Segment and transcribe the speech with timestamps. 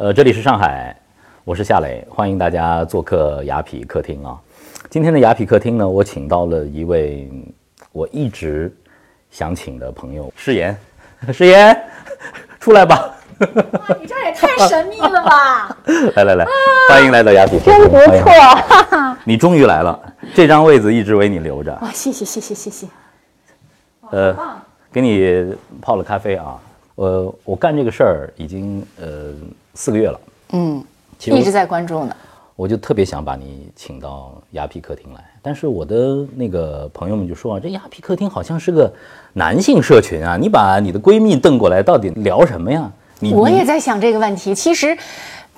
[0.00, 0.96] 呃，这里是上海，
[1.44, 4.34] 我是夏磊，欢迎大家做客雅痞客厅啊。
[4.88, 7.30] 今天的雅痞客厅呢，我请到了一位
[7.92, 8.74] 我一直
[9.30, 10.74] 想请的朋友，誓言，
[11.30, 11.78] 誓言，
[12.58, 13.14] 出来吧。
[13.40, 15.76] 哇，你这也太神秘了吧！
[16.16, 16.46] 来来来，
[16.88, 19.18] 欢迎来到雅痞客厅，真不错，哈哈。
[19.24, 21.78] 你终于来了，这张位子一直为你留着。
[21.82, 22.86] 哇，谢谢谢谢谢谢。
[24.12, 24.34] 呃，
[24.90, 26.58] 给你泡了咖啡啊。
[26.94, 29.34] 呃，我干这个事儿已经呃
[29.74, 30.20] 四个月了，
[30.52, 30.84] 嗯，
[31.18, 32.16] 其实一直在关注呢。
[32.56, 38.92] 我就特别想把你请到雅痞客厅来，但是我的那个朋友们就说啊，这雅痞客厅好像是个
[39.32, 42.90] 男性社群啊，你把你的闺蜜瞪过来，到底聊什么呀？
[43.20, 44.54] 你我也在想这个问题。
[44.54, 44.96] 其实，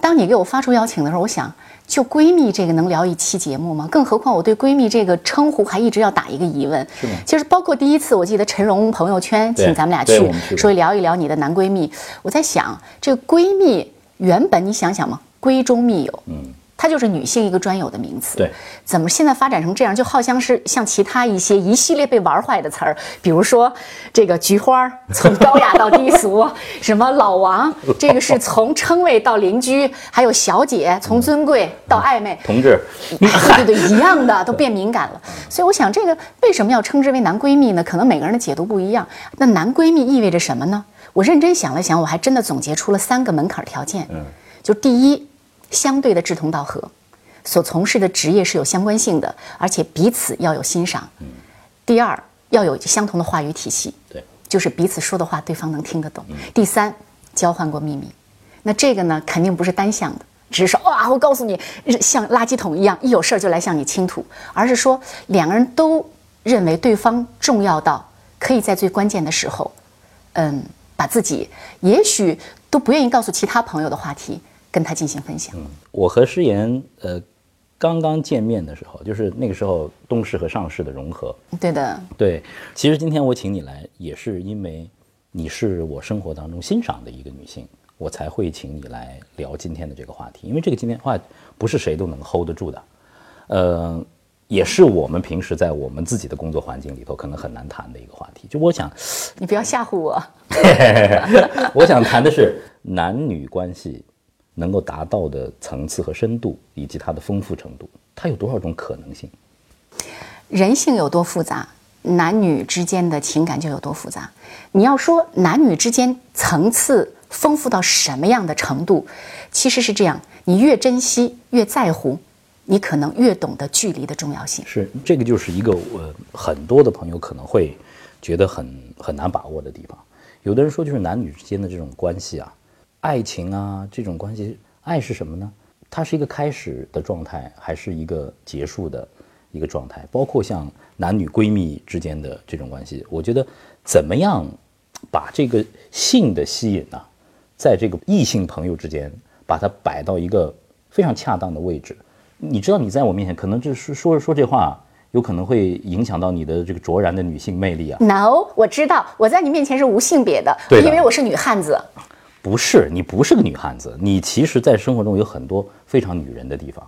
[0.00, 1.52] 当你给我发出邀请的时候，我想，
[1.88, 3.88] 就闺蜜这个能聊一期节目吗？
[3.90, 6.86] 更何况我对闺蜜这个称呼还一直要打一个疑问。
[7.00, 11.90] 是吗就是包括第一次，我记得陈荣朋友圈请咱们俩去说聊一聊你的男闺蜜。
[12.22, 16.54] 我在想，这个闺蜜原本你想想嘛，闺中密友，嗯。
[16.74, 18.50] 它就是女性一个专有的名词，对，
[18.84, 19.94] 怎么现在发展成这样？
[19.94, 23.72] 就好像是像其他一些一系列被玩坏的词儿，比如说
[24.12, 26.44] 这个菊花儿从高雅到低俗，
[26.82, 32.80] 什么老王，这个是从称谓到邻居，还有小姐从尊贵到暧昧，同志，
[33.20, 35.20] 对对对，一样的都变敏感了。
[35.48, 37.84] 所以我想，这个为什么要称之为男闺蜜呢？
[37.84, 39.06] 可能每个人的解读不一样。
[39.36, 40.84] 那男闺蜜意味着什么呢？
[41.12, 44.06] 我认真想了想，我还真的总结出了三个门槛条件。
[44.10, 44.24] 嗯，
[44.62, 45.28] 就第一，
[45.70, 46.82] 相对的志同道合，
[47.44, 51.08] 所从事的职业是有相关性的，而且彼此要有欣赏。
[51.20, 51.26] 嗯，
[51.84, 53.94] 第二，要有相同的话语体系。
[54.08, 56.24] 对，就是彼此说的话对方能听得懂。
[56.54, 56.94] 第三，
[57.34, 58.10] 交换过秘密。
[58.62, 61.60] 那这个呢，肯定不是单向的，只是说哇，我告诉你，
[62.00, 66.08] 像垃圾桶一样，一有事儿就来向你倾吐，而是说两个人都
[66.42, 68.08] 认为对方重要到
[68.38, 69.70] 可以在最关键的时候，
[70.34, 70.62] 嗯，
[70.96, 71.48] 把自己
[71.80, 72.38] 也许
[72.70, 74.40] 都不愿意告诉其他朋友的话题
[74.70, 75.54] 跟他进行分享。
[75.90, 77.20] 我和诗妍呃
[77.78, 82.42] 刚刚见面的时候，就是那个时候东市和上市的融合，对的，对，
[82.74, 84.88] 其实今天我请你来，也是因为
[85.32, 87.66] 你是我生活当中欣赏的一个女性，
[87.98, 90.46] 我才会请你来聊今天的这个话题。
[90.46, 91.18] 因为这个今天话
[91.58, 92.82] 不是谁都能 hold 得住的，
[93.48, 94.04] 呃，
[94.52, 98.46] 也是我们平时在我们自己的工作环境里头可能很难谈的一个话题。
[98.50, 98.92] 就我想，
[99.38, 100.22] 你不要吓唬我。
[101.72, 104.04] 我想谈的是男女关系
[104.52, 109.30] 能够达到的层次和深度，以及它的丰富程度，它有多少种可能性？
[110.50, 111.66] 人性有多复杂，
[112.02, 114.30] 男女之间的情感就有多复杂。
[114.72, 119.06] 你要说男女之间层次丰富到什么样的程度，
[119.50, 122.18] 其实是这样：你越珍惜，越在乎，
[122.64, 124.64] 你可能越懂得距离的重要性。
[124.66, 127.76] 是这个就是一个呃很多的朋友可能会
[128.20, 129.98] 觉得很很难把握的地方。
[130.42, 132.54] 有的人说就是男女之间的这种关系啊，
[133.00, 135.52] 爱情啊这种关系，爱是什么呢？
[135.90, 139.06] 它是一个开始的状态，还是一个结束的
[139.50, 140.06] 一个状态？
[140.10, 143.46] 包括像男女闺蜜之间的这种关系，我觉得
[143.84, 144.46] 怎么样
[145.10, 147.00] 把这个性的吸引呢、
[147.56, 149.12] 在这个异性朋友之间，
[149.46, 150.52] 把它摆到一个
[150.90, 151.96] 非常恰当的位置。
[152.44, 154.76] 你知道，你在我面前可能就是说说这话，
[155.12, 157.98] 有可能会影响到你的这个卓然的女性魅力啊。
[158.00, 161.80] No，我知道我在你面前是无性别的，对的因为我是女汉子。
[162.42, 166.84] 不是，你不是个女汉子，你其实，在生活中有很多非常女人的地方，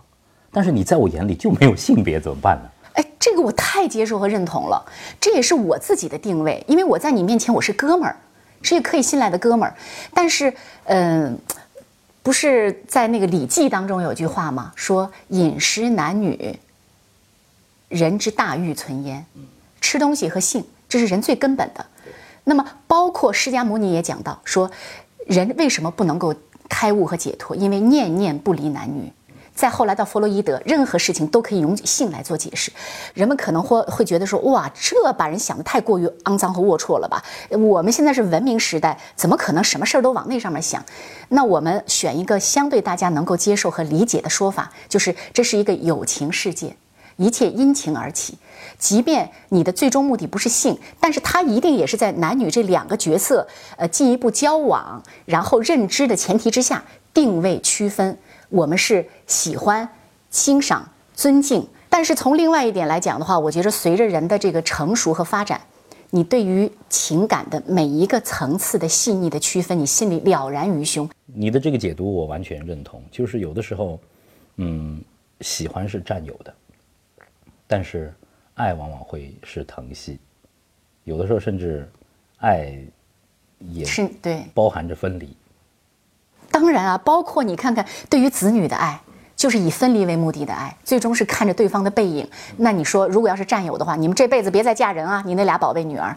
[0.50, 2.68] 但是你在我眼里就没有性别，怎么办呢？
[2.94, 4.84] 哎，这个我太接受和认同了，
[5.20, 8.16] 这也是我自己的定位，因为我在你面前我是哥们儿，
[8.62, 9.72] 是一个可以信赖的哥们儿。
[10.12, 10.52] 但是，
[10.86, 11.38] 嗯、
[12.24, 14.72] 不是在那个《礼记》当中有句话吗？
[14.74, 16.58] 说饮食男女，
[17.90, 19.26] 人之大欲存焉。
[19.82, 21.84] 吃东西和性，这是人最根本的。
[22.44, 24.70] 那么，包括释迦牟尼也讲到说，
[25.26, 26.34] 人为什么不能够
[26.66, 27.54] 开悟和解脱？
[27.54, 29.12] 因为念念不离男女。
[29.54, 32.72] 再后来到弗洛伊德，任何事情都可以用性来做解释。
[33.14, 37.22] 人们可能会会觉得说，哇，这把人想的太过于肮脏和龌龊了吧？
[37.50, 40.84] 我们现在是文明时代，怎么可能什么事儿都往那上面想？
[41.28, 46.76] 那我们选一个相对大家能够接受和理解的说法，就是这是一个友情世界，
[47.16, 48.36] 一切因情而起。
[48.76, 53.46] 即便你的最终目的不是性，但是它一定也是在男女这两个角色
[53.76, 56.82] 呃进一步交往，然后认知的前提之下
[57.14, 58.18] 定位区分。
[58.48, 59.88] 我们是喜欢、
[60.30, 65.60] 欣赏、尊敬，但是从另外一点来讲的话，我觉得随着人的这个成熟和发展，
[66.10, 71.08] 你对于情感的每一个层次的细腻的区分，你心里了然于胸。
[71.26, 73.98] 你的这个解读我完全认同，就是有的时候，
[74.56, 75.02] 嗯，
[75.40, 76.54] 喜欢是占有的，
[77.66, 78.12] 但是
[78.54, 80.18] 爱往往会是疼惜，
[81.04, 81.90] 有的时候甚至
[82.38, 82.78] 爱
[83.58, 85.36] 也是对，包含着分离。
[86.54, 89.00] 当然啊，包括你看看对于子女的爱，
[89.34, 92.30] 就是以分离为目的的爱，最终是看着对方的背影。
[92.58, 96.16] 那你说，如果要是战友的话，你们这辈子别再嫁人啊，你那俩宝贝女儿。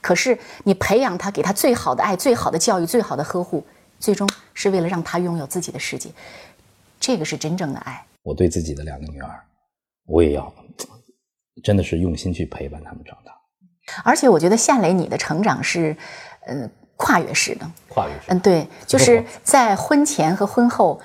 [0.00, 3.66] 可是你培养她，给她最好的爱、最好的教育、最好的呵护，
[3.98, 6.08] 最终是为了让她拥有自己的世界。
[7.00, 8.06] 这个是真正的爱。
[8.22, 9.40] 我对自己的两个女儿，
[10.06, 10.54] 我也要
[11.64, 13.32] 真的是用心去陪伴她们长大。
[14.04, 15.96] 而且我觉得夏磊你的成长是，
[16.46, 16.70] 呃，
[17.04, 17.70] 跨越式的。
[17.88, 18.20] 跨越式。
[18.28, 20.98] 嗯，对，就是在婚前和婚后，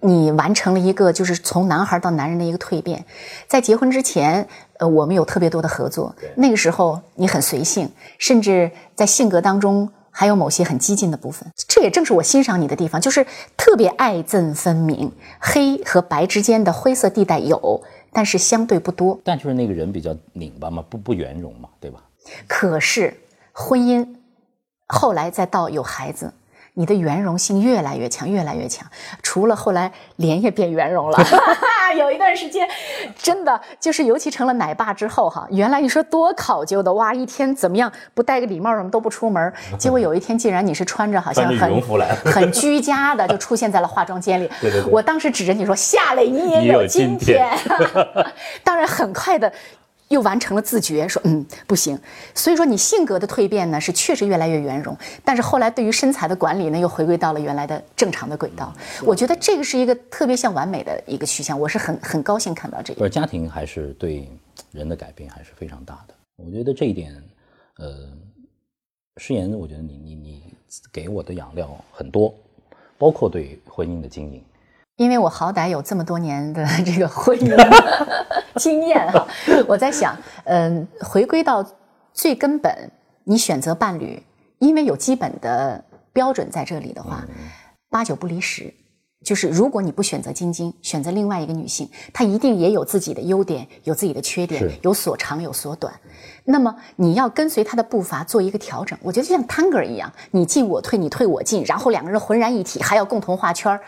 [0.00, 3.04] 你完成了一个就是从男孩到男人的一个蜕变。
[3.46, 4.48] 在结婚之前，
[4.78, 6.14] 呃，我们有特别多的合作。
[6.34, 11.46] 那个时候你很随性，甚至在性格当中还有某些很激进的部分。
[11.68, 13.26] 这也正是我欣赏你的地方，就是
[13.56, 17.82] 特别爱憎分明，黑和白之间的灰色地带有，
[18.12, 19.20] 但是相对不多。
[19.22, 22.00] 但就是那个人比较拧巴嘛，不不圆融嘛，对吧？
[22.48, 23.14] 可是
[23.52, 24.06] 婚姻
[24.86, 26.32] 后来再到有孩子，
[26.74, 28.86] 你的圆融性越来越强，越来越强。
[29.22, 31.18] 除了后来脸也变圆融了，
[31.96, 32.68] 有一段时间，
[33.16, 41.80] 真的就是尤其成了奶爸之后哈，原来你说多考究的哇，一天怎么样不戴个礼帽什么都不出门， 结果有一天竟然你是穿着好像很
[42.26, 44.50] 很居家的就出现在了化妆间里。
[44.60, 47.48] 对对对，我当时指着你说夏磊，你也有今天。
[48.62, 49.50] 当然很快的。
[50.14, 51.98] 又完成了自觉，说嗯不行，
[52.34, 58.72] 所以说你性格的蜕变呢是确实越来越圆融，但是后来对于身材的管理呢又回归到了原来的正常的轨道。
[59.04, 62.98] 我觉得这个是一个特别像完美的一个趋向，我是很很高兴看到这个。
[62.98, 64.28] 不是家庭还是对
[64.70, 67.12] 人的改变还是非常大的，我觉得这一点，
[67.78, 68.08] 呃，
[69.16, 70.42] 诗言，我觉得你你你
[70.92, 72.34] 给我的养料很多，
[72.96, 74.42] 包括对婚姻的经营。
[74.96, 77.56] 因为我好歹有这么多年的这个婚姻
[78.56, 79.26] 经验哈，
[79.66, 81.66] 我在想，嗯，回归到
[82.12, 82.90] 最根本，
[83.24, 84.22] 你选择伴侣，
[84.58, 87.24] 因为有基本的标准在这里的话，
[87.90, 88.72] 八九不离十。
[89.24, 95.92] 就是如果你不选择晶晶，选择另外一个女性，她一定也有自己的优点，有自己的缺点，有所长有所短。
[96.44, 98.98] 那么你要跟随她的步伐做一个调整。
[99.02, 103.80] 我觉得就像探戈一样，你进我退，你退我进，然后两个人浑然一体，还要共同画圈儿。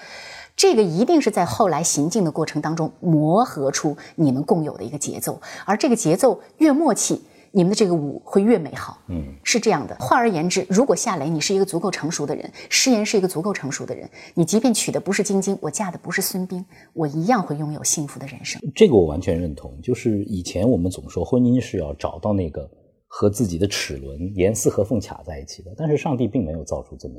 [0.57, 7.21] 这个一定是在后来行进的过程当中磨合出你们共有的一个节奏，而这个节奏越默契，
[7.53, 8.99] 你们的这个舞会越美好。
[9.09, 9.95] 嗯，是这样的。
[10.01, 16.65] 换而言之，如果夏雷你是一个足够成熟的人，诗言是一个足够成熟的人，你即便娶的不是晶晶，我嫁的不是孙兵，
[16.95, 18.59] 我一样会拥有幸福的人生。
[18.75, 19.79] 这个我完全认同。
[19.83, 22.67] 就是以前我们总说婚姻是要找到那个
[23.07, 27.15] 和自己的齿轮严丝合缝卡在一起的，但是上帝并没有造出这么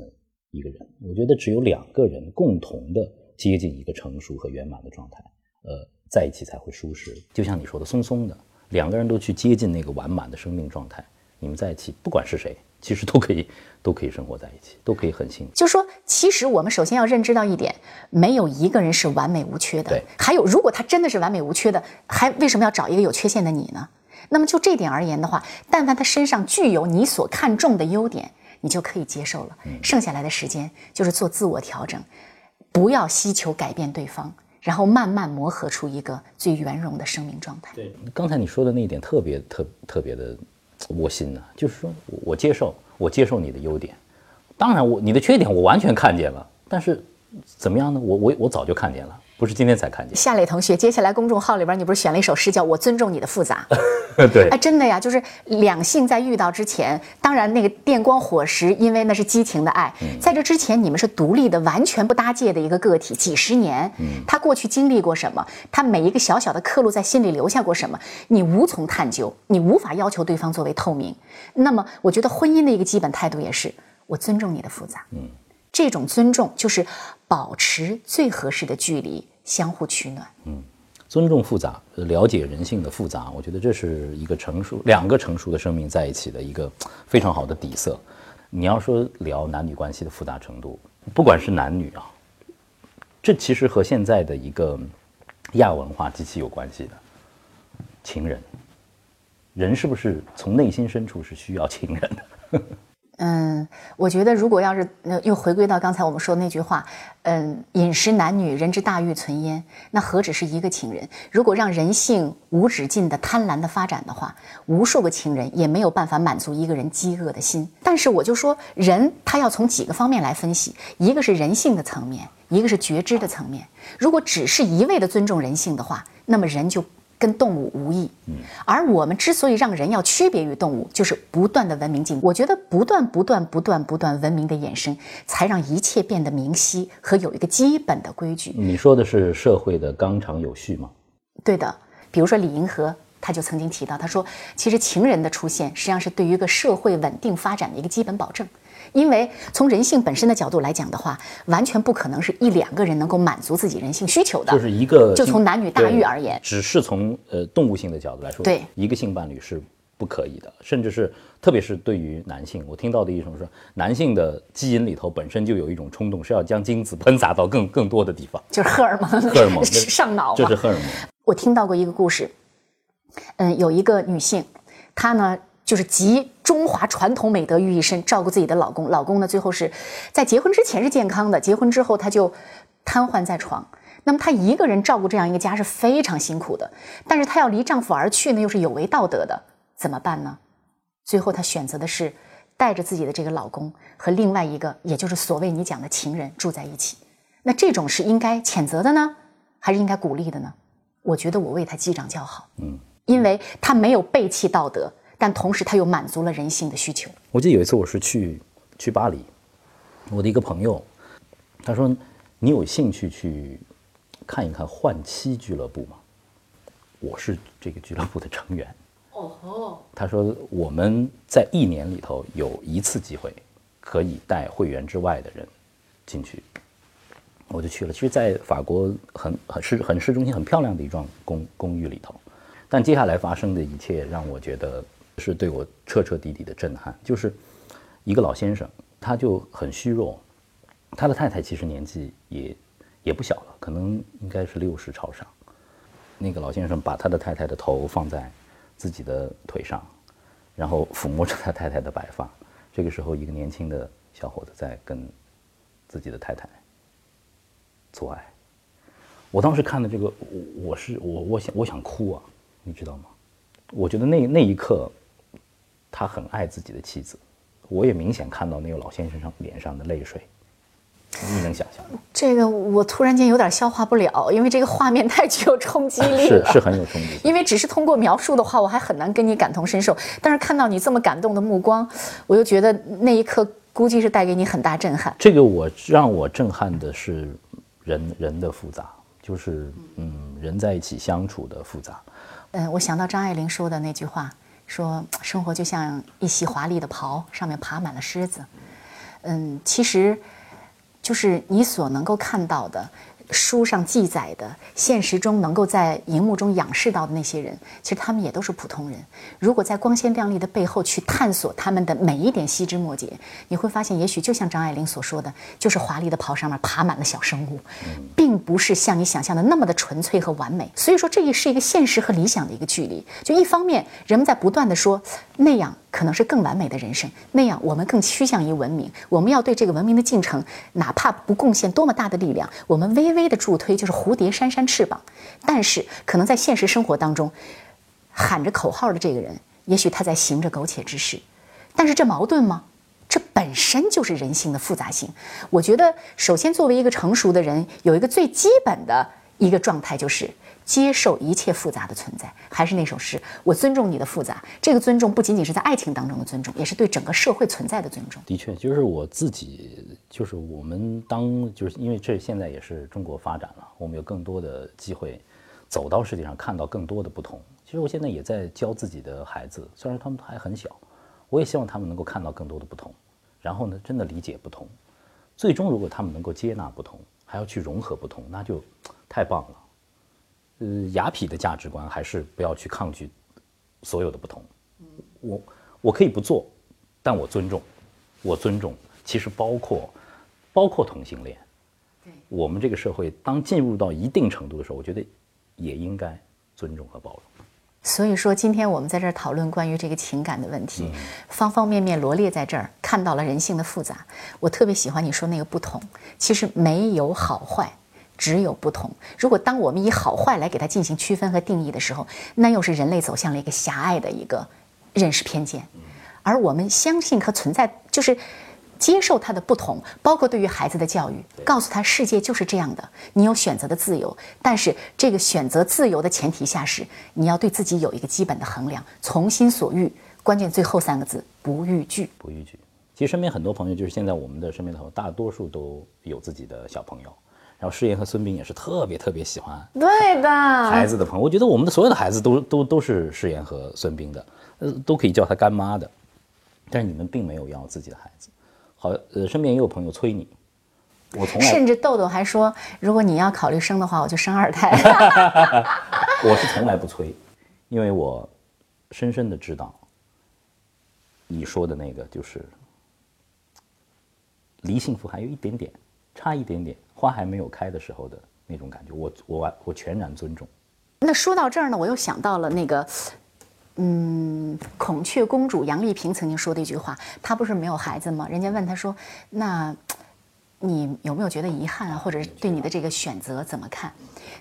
[0.50, 0.80] 一个人。
[1.08, 3.00] 我觉得只有两个人共同的。
[3.38, 5.22] 接近一个成熟和圆满的状态，
[5.62, 7.16] 呃，在一起才会舒适。
[7.32, 8.36] 就像你说的，松松的，
[8.70, 11.02] 两个人都去接近那个完满的生命状态，
[11.38, 13.48] 你们在一起，不管是谁，其实都可以，
[13.80, 15.52] 都可以生活在一起，都可以很幸福。
[15.54, 17.72] 就说，其实我们首先要认知到一点，
[18.10, 19.90] 没有一个人是完美无缺的。
[19.90, 20.02] 对。
[20.18, 23.88] 还有，如果他真的是完美无缺的，还为什么要找一个有缺陷的你呢？
[24.30, 29.56] 那么就这点而言的话，但凡他身上具有你所看重的优点，你就可以接受了。
[29.80, 32.02] 剩下来的时间就是做自我调整。
[32.78, 37.72] 不要希求改变对方，然后慢慢磨合出一个最圆融的生命状态。
[37.74, 40.36] 对，刚才你说的那一点特别特特别的
[40.90, 43.96] 窝心呢，就是说我接受，我接受你的优点，
[44.56, 47.04] 当然我你的缺点我完全看见了，但是
[47.44, 47.98] 怎么样呢？
[47.98, 49.20] 我我我早就看见了。
[49.38, 50.16] 不是今天才看见。
[50.16, 53.64] 夏磊同学，接下来公众号里边你不是选了一首诗叫《我尊重你的复杂》？
[54.34, 63.88] 对，哎，真的呀，就是两性在遇到之前，当然那个电光火石，因为那是激情的爱，在这之前你们是独立的、完全不搭界的一个个体，几十年，
[64.26, 65.46] 他过去经历过什么？
[65.70, 67.96] 他每一个小小的刻录在心里留下过什么？
[68.26, 71.14] 你无从探究，你无法要求对方作为透明。
[71.54, 73.72] 那么，我觉得婚姻的一个基本态度也是，
[74.08, 75.04] 我尊重你的复杂。
[75.12, 75.20] 嗯。
[75.70, 76.84] 这种尊重就是
[77.28, 80.28] 保持最合适的距离，相互取暖。
[80.44, 80.62] 嗯，
[81.08, 86.70] 尊重复杂，了解人性的复杂，我觉得这是一个成熟两个成熟的生命在一起的一个
[87.06, 87.98] 非常好的底色。
[88.50, 90.78] 你要说聊男女关系的复杂程度，
[91.14, 92.04] 不管是男女啊，
[93.22, 94.78] 这其实和现在的一个
[95.54, 96.90] 亚文化极其有关系的。
[98.04, 98.38] 情人，
[99.54, 102.10] 人是不是从内心深处是需要情人
[102.50, 102.62] 的？
[103.18, 104.88] 嗯，我觉得如果要是
[105.24, 106.84] 又回归到刚才我们说的那句话，
[107.22, 111.08] 嗯，饮食男女，人之大欲存焉，那何止是一个情人？
[111.30, 114.34] 如果让人性无止境的贪婪的发展的话，
[114.66, 117.68] 无数个情人也没有办法满足一个人饥饿的心。
[117.82, 123.66] 但是我就说，人他要从几个方面来分析，一个是人性的层面，一个是觉知的层面。
[123.98, 126.84] 如果只是一味的尊重人性的话，那么人就
[127.18, 128.10] 跟动物无异。
[128.64, 132.26] 而我们之所以让人要区别于动物，就是不断的文明进步。
[132.26, 134.96] 我觉得不断、不断、不断、不断文明的衍生，
[135.26, 138.54] 才让一切变得明晰和有一个基本的规矩。
[138.56, 140.88] 你说的是社会的纲常有序吗？
[141.42, 141.74] 对的，
[142.10, 142.94] 比如说李银河。
[143.20, 148.46] 他就曾经提到，他说，其实情人的出现实际上是对于一个社会稳定发展的一个基本保证，
[148.98, 154.52] 因为从人性本身的角度来讲的话，完全不可能是一两个人能够满足自己人性需求的。
[154.52, 159.62] 就是一个，就从男女大欲而言，只是从呃动物性的角度来说，对一个性伴侣是
[159.96, 170.82] 不可以的，甚至是特别是对于男性，我听到的一种说，男性的基因里头本身就有一种冲动，是要将精子喷洒到更更多的地方， 就是荷尔蒙， 荷尔蒙 上脑，这是荷尔蒙。
[171.24, 172.28] 我听到过一个故事。
[173.36, 174.44] 嗯，有一个女性，
[174.94, 175.36] 她呢
[175.68, 178.88] 就是集中华传统美德于一身，照顾自己的老公。
[178.88, 179.70] 老公呢最后是
[180.12, 182.32] 在结婚之前是健康的，结婚之后他就
[182.86, 183.68] 瘫痪在床。
[184.04, 186.70] 那么她一个人照顾这样一个家是非常辛苦的，
[187.06, 189.42] 但是她要离丈夫而去呢，又是有违道德的，
[189.76, 190.38] 怎么办呢？
[191.04, 192.10] 最后她选择的是
[192.56, 196.96] 带着自己的这个老公和另外一个，也就是所谓你讲的情人住在一起。
[197.42, 199.14] 那这种是应该谴责的呢，
[199.58, 200.50] 还是应该鼓励的呢？
[201.02, 202.48] 我觉得我为她击掌叫好。
[202.56, 202.78] 嗯。
[203.04, 207.10] 因为她没有背弃道德，但同时他又满足了人性的需求。
[207.32, 208.40] 我记得有一次我是去
[208.78, 209.18] 去巴黎，
[210.10, 210.82] 我的一个朋友，
[211.64, 211.94] 他说
[212.38, 213.58] ：“你有兴趣去
[214.26, 215.96] 看一看换妻俱乐部吗？”
[217.00, 218.74] 我是这个俱乐部的成员。
[219.12, 219.84] 哦吼。
[219.94, 223.34] 他说我们在一年里头有一次机会
[223.80, 225.46] 可以带会员之外的人
[226.06, 226.42] 进去，
[227.48, 227.92] 我就去了。
[227.92, 232.14] 其实，在法国很很市很市中心很漂亮的一幢公公寓里头。
[232.68, 234.84] 但接下来发生的一切让我觉得
[235.18, 236.96] 是对我彻彻底底的震撼。
[237.02, 237.34] 就是
[238.04, 238.68] 一个老先生，
[239.00, 240.20] 他就很虚弱，
[240.92, 242.56] 他的太太其实年纪也
[243.02, 245.26] 也不小了，可能应该是六十朝上。
[246.16, 248.30] 那个老先生把他的太太的头放在
[248.76, 249.86] 自己的腿上，
[250.56, 252.28] 然后抚摸着他太太的白发。
[252.72, 255.08] 这个时候，一个年轻的小伙子在跟
[255.88, 256.48] 自己的太太
[257.92, 258.24] 做爱。
[259.30, 262.22] 我当时看的这个，我我是我我想我想哭啊。
[262.64, 263.04] 你知道吗？
[263.72, 264.90] 我觉得那那一刻，
[265.90, 267.18] 他很爱自己的妻子，
[267.68, 270.20] 我也明显看到那个老先生上脸上的泪水。
[271.26, 271.98] 你能想象吗？
[272.12, 276.44] 这个我突然间有点消化不了，因为这个画面太具有冲击力了。
[276.44, 277.20] 是是很有冲击力。
[277.24, 279.96] 因为只是通过描述的话，我还很难跟你感同身受。
[280.20, 281.88] 但是看到你这么感动的目光，
[282.26, 285.12] 我又觉得那一刻估计是带给你很大震撼。
[285.18, 287.34] 这个我让我震撼的是
[287.84, 288.86] 人人的复杂，
[289.22, 291.98] 就是嗯人在一起相处的复杂。
[292.50, 294.30] 嗯，我想到张爱玲说的那句话，
[294.68, 298.44] 说生活就像一袭华丽的袍，上面爬满了虱子。
[299.22, 300.16] 嗯，其实，
[301.02, 302.88] 就是你所能够看到的。
[303.30, 308.98] 书上记载的，现实中能够在荧幕中仰视到的那些人，其实他们也都是普通人。
[309.38, 313.12] 如果在光鲜亮丽的背后去探索他们的每一点细枝末节，
[313.48, 317.60] 你会发现，也许就像张爱玲所说的，就是华丽的袍上面爬满了小生物，
[318.16, 320.70] 并不是像你想象的那么的纯粹和完美。
[320.74, 323.06] 所以说，这也是一个现实和理想的一个距离。
[323.22, 325.02] 就一方面，人们在不断的说
[325.36, 325.76] 那样。
[325.90, 328.90] 可能是更完美的人生，那样我们更趋向于文明。
[329.08, 335.00] 我们要对这个文明的进程，哪怕不贡献多么大的力量，我们微微的助推就是蝴蝶扇扇翅膀。
[335.44, 337.32] 但是，可能在现实生活当中，
[338.12, 341.18] 喊着口号的这个人，也许他在行着苟且之事。
[341.74, 342.64] 但是这矛盾吗？
[343.08, 345.08] 这本身就是人性的复杂性。
[345.48, 350.28] 我觉得，首先作为一个成熟的人，有一个最基本的一个状态就是。
[350.68, 354.44] 接受一切复杂的存在，还是那首诗，我尊重你的复杂。
[354.60, 358.22] 这个尊重不仅仅是在爱情当中的尊重，也是对整个社会存在的尊重。
[358.26, 365.18] 的确，就是我自己，就是我们当，就是因为这现在也是中国发展了，我们有更多的机会
[365.70, 367.40] 走到世界上，看到更多的不同。
[367.64, 370.68] 其实我现在也在教自己的孩子，虽然他们还很小，
[371.30, 372.92] 我也希望他们能够看到更多的不同，
[373.40, 374.68] 然后呢，真的理解不同。
[375.34, 378.62] 最终，如果他们能够接纳不同，还要去融合不同，那就
[379.08, 379.56] 太棒了。
[380.58, 383.10] 呃，雅痞的价值观还是不要去抗拒
[383.82, 384.42] 所有的不同。
[385.20, 385.42] 我
[385.80, 386.46] 我可以不做，
[387.02, 387.62] 但我尊重，
[388.22, 388.74] 我尊重。
[389.04, 389.88] 其实包括
[390.52, 391.36] 包括同性恋。
[392.28, 395.04] 我们这个社会当进入到一定程度的时候，我觉得
[395.56, 396.18] 也应该
[396.54, 397.22] 尊重和包容。
[397.82, 400.90] 所以说，今天我们在这儿讨论关于这个情感的问题，
[401.28, 404.04] 方方面面罗列在这儿，看到了人性的复杂。
[404.40, 405.80] 我特别喜欢你说那个不同，
[406.18, 407.72] 其实没有好坏。
[408.18, 408.90] 只有不同。
[409.16, 414.46] 如果当我们以好坏来给它进行区分和定义的时候，那又是人类走向了一个狭隘的一个
[414.92, 415.62] 认识偏见。
[416.22, 418.18] 而我们相信和存在，就是
[418.78, 429.90] 接受它的不同，包括对于孩子的教育，告诉他世界就是这样的，你有选择的自由，但是这个选择自由的前提下是你要对自己有一个基本的衡量，从心所欲，
[430.22, 432.10] 关键最后三个字不逾矩。
[432.18, 432.58] 不逾矩。
[432.94, 437.12] 其实身边很多朋友，就是现在我们的身边的朋友，大多数都有自己的小朋友。
[437.58, 440.30] 然后诗言和孙膑也是特别特别喜欢对的，
[440.70, 441.24] 孩子的朋友。
[441.24, 444.26] 我觉得我们的所有的孩子都都都是诗言和孙膑的，
[444.60, 445.90] 呃，都可以叫他干妈的。
[446.70, 448.28] 但是你们并没有要自己的孩子。
[448.76, 450.28] 好，呃，身边也有朋友催你，
[451.16, 454.70] 我从来甚至豆豆还说，如果你要考虑生的话，我就生二胎。
[456.22, 457.12] 我是从来不催，
[457.68, 458.28] 因为我
[458.92, 459.74] 深深的知道
[461.26, 462.44] 你说的那个就是
[464.60, 465.72] 离幸福还有一点点，
[466.18, 470.48] 差一点点，花还没有开的时候的那种感觉，我我我全然尊重。
[470.98, 472.84] 那说到这儿呢，我又想到了那个，
[473.76, 478.26] 嗯，孔雀公主杨丽萍曾经说的一句话，她不是没有孩子吗？
[478.28, 478.96] 人家问她说，
[479.30, 479.72] 那
[480.58, 483.92] 你有没有觉得遗憾啊，或者对你的这个选择怎么看？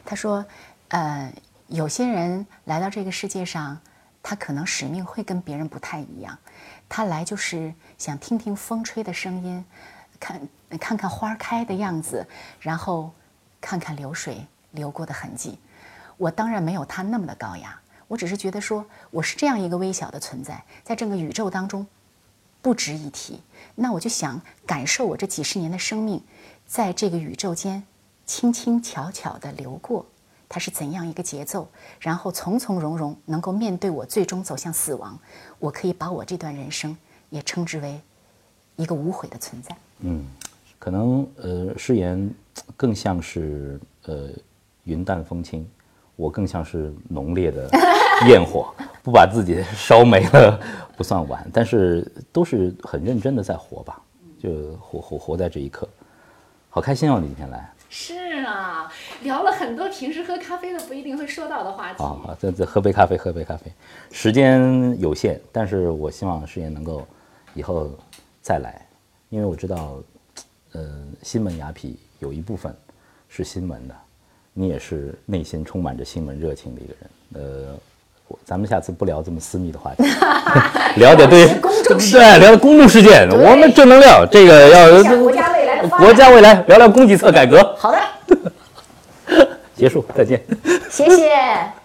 [0.04, 0.44] 她说，
[0.88, 1.32] 呃，
[1.68, 3.80] 有些人来到这个世界上，
[4.24, 6.36] 他可能使命会跟别人不太一样，
[6.90, 9.64] 他来就是想听听风吹的声音，
[10.20, 10.48] 看
[10.80, 12.26] 看看花开的样子，
[12.60, 13.12] 然后
[13.62, 15.58] 看看流水流过的痕迹。
[16.18, 21.86] 我当然没有他那么的高雅，我只是觉得说我是这样一个微小的存在，在整个宇宙当中
[22.62, 23.42] 不值一提。
[23.76, 26.24] 那我就想感受我这几十年的生命，
[26.66, 27.84] 在这个宇宙间
[28.26, 30.06] 轻轻巧巧地流过，
[30.50, 31.70] 它是怎样一个节奏？
[32.00, 35.20] 然后从从容容能够面对我最终走向死亡，
[35.60, 36.98] 我可以把我这段人生
[37.30, 38.02] 也称之为
[38.76, 39.78] 一个无悔的存在。
[40.00, 40.26] 嗯，
[40.80, 42.30] 可能呃，誓言
[42.76, 44.30] 更像是呃
[44.84, 45.68] 云淡风轻，
[46.16, 47.70] 我更像是浓烈的
[48.28, 48.74] 焰火，
[49.04, 50.60] 不把自己烧没了
[50.96, 54.02] 不算完，但是都是很认真的在活吧，
[54.40, 55.88] 就活活活在这一刻，
[56.70, 57.20] 好开心哦！
[57.20, 58.92] 你今天来，是啊，
[59.24, 62.00] 聊了很多平时喝咖啡都不一定会说到的话题。
[62.00, 63.72] 好好，再再喝杯咖啡，喝杯咖啡，
[64.12, 67.06] 时间有限，但是我希望誓言能够
[67.54, 67.92] 以后
[68.42, 68.87] 再来，
[69.30, 69.98] 因为我知道，
[70.74, 70.90] 呃，
[71.24, 72.76] 新门雅痞有一部分
[73.30, 73.96] 是新门的，
[74.54, 77.76] 你也是内心充满着新门热情的一个人，呃。
[78.30, 80.04] 我咱们下次不聊这么私密的话题，
[81.00, 87.74] 聊点对公众对，聊公众事件，我们正能量，这个要国家未来的国家未来，聊聊供给侧改革。
[87.78, 90.44] 好的， 结束，再见。
[90.90, 91.77] 谢谢。